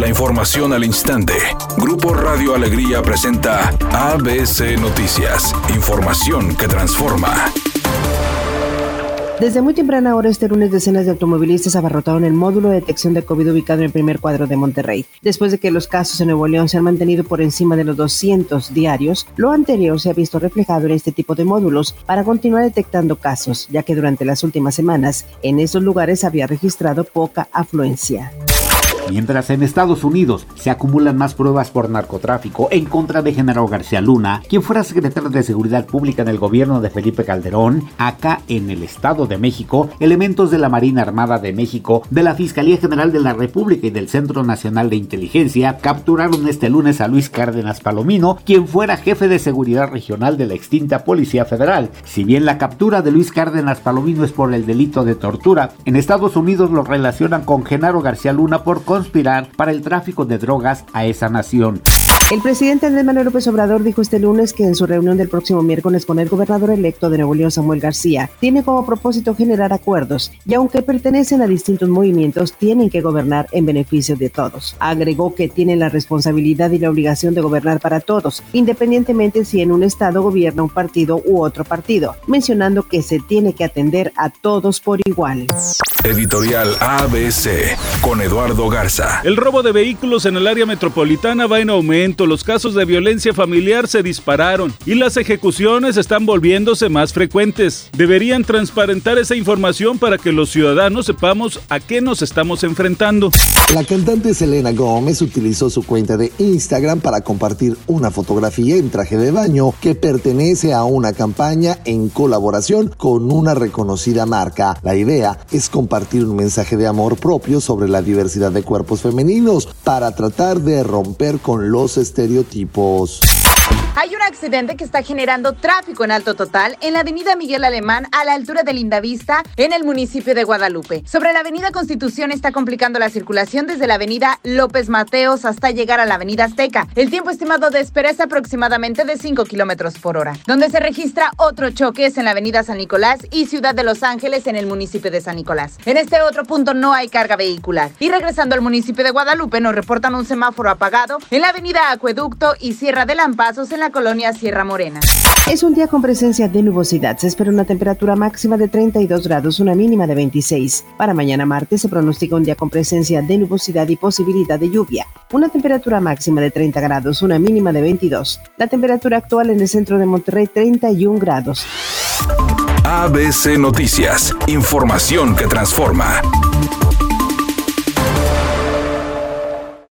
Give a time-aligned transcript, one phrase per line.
[0.00, 1.34] La información al instante.
[1.76, 5.54] Grupo Radio Alegría presenta ABC Noticias.
[5.74, 7.52] Información que transforma.
[9.38, 13.26] Desde muy temprana hora este lunes decenas de automovilistas abarrotaron el módulo de detección de
[13.26, 15.04] COVID ubicado en el primer cuadro de Monterrey.
[15.20, 17.98] Después de que los casos en Nuevo León se han mantenido por encima de los
[17.98, 22.64] 200 diarios, lo anterior se ha visto reflejado en este tipo de módulos para continuar
[22.64, 28.32] detectando casos, ya que durante las últimas semanas en esos lugares había registrado poca afluencia.
[29.10, 34.00] Mientras en Estados Unidos se acumulan más pruebas por narcotráfico en contra de Genaro García
[34.00, 38.70] Luna, quien fuera secretario de Seguridad Pública en el gobierno de Felipe Calderón, acá en
[38.70, 43.10] el Estado de México, elementos de la Marina Armada de México, de la Fiscalía General
[43.10, 47.80] de la República y del Centro Nacional de Inteligencia capturaron este lunes a Luis Cárdenas
[47.80, 51.90] Palomino, quien fuera jefe de seguridad regional de la extinta Policía Federal.
[52.04, 55.96] Si bien la captura de Luis Cárdenas Palomino es por el delito de tortura, en
[55.96, 60.84] Estados Unidos lo relacionan con Genaro García Luna por conspirar para el tráfico de drogas
[60.92, 61.80] a esa nación.
[62.30, 65.64] El presidente Andrés Manuel López Obrador dijo este lunes que en su reunión del próximo
[65.64, 70.30] miércoles con el gobernador electo de Nuevo León, Samuel García, tiene como propósito generar acuerdos
[70.46, 74.76] y aunque pertenecen a distintos movimientos, tienen que gobernar en beneficio de todos.
[74.78, 79.72] Agregó que tienen la responsabilidad y la obligación de gobernar para todos, independientemente si en
[79.72, 84.30] un estado gobierna un partido u otro partido, mencionando que se tiene que atender a
[84.30, 85.48] todos por igual.
[86.04, 89.20] Editorial ABC con Eduardo Garza.
[89.22, 93.32] El robo de vehículos en el área metropolitana va en aumento, los casos de violencia
[93.32, 97.88] familiar se dispararon y las ejecuciones están volviéndose más frecuentes.
[97.96, 103.30] Deberían transparentar esa información para que los ciudadanos sepamos a qué nos estamos enfrentando.
[103.74, 109.16] La cantante Selena Gómez utilizó su cuenta de Instagram para compartir una fotografía en traje
[109.16, 114.78] de baño que pertenece a una campaña en colaboración con una reconocida marca.
[114.82, 119.68] La idea es compartir un mensaje de amor propio sobre la diversidad de cuerpos femeninos
[119.84, 123.20] para tratar de romper con los estereotipos.
[123.96, 128.06] Hay un accidente que está generando tráfico en alto total en la avenida Miguel Alemán
[128.12, 131.02] a la altura de Lindavista en el municipio de Guadalupe.
[131.06, 135.98] Sobre la avenida Constitución está complicando la circulación desde la avenida López Mateos hasta llegar
[135.98, 136.86] a la avenida Azteca.
[136.94, 140.34] El tiempo estimado de espera es aproximadamente de 5 kilómetros por hora.
[140.46, 144.46] Donde se registra otro choque en la avenida San Nicolás y Ciudad de Los Ángeles
[144.46, 145.78] en el municipio de San Nicolás.
[145.84, 147.90] En este otro punto no hay carga vehicular.
[147.98, 152.54] Y regresando al municipio de Guadalupe nos reportan un semáforo apagado en la avenida Acueducto
[152.60, 155.00] y Sierra de Lampazos en la colonia Sierra Morena.
[155.50, 157.16] Es un día con presencia de nubosidad.
[157.16, 160.84] Se espera una temperatura máxima de 32 grados, una mínima de 26.
[160.98, 165.06] Para mañana martes se pronostica un día con presencia de nubosidad y posibilidad de lluvia.
[165.32, 168.40] Una temperatura máxima de 30 grados, una mínima de 22.
[168.58, 171.64] La temperatura actual en el centro de Monterrey 31 grados.
[172.84, 174.34] ABC Noticias.
[174.46, 176.20] Información que transforma.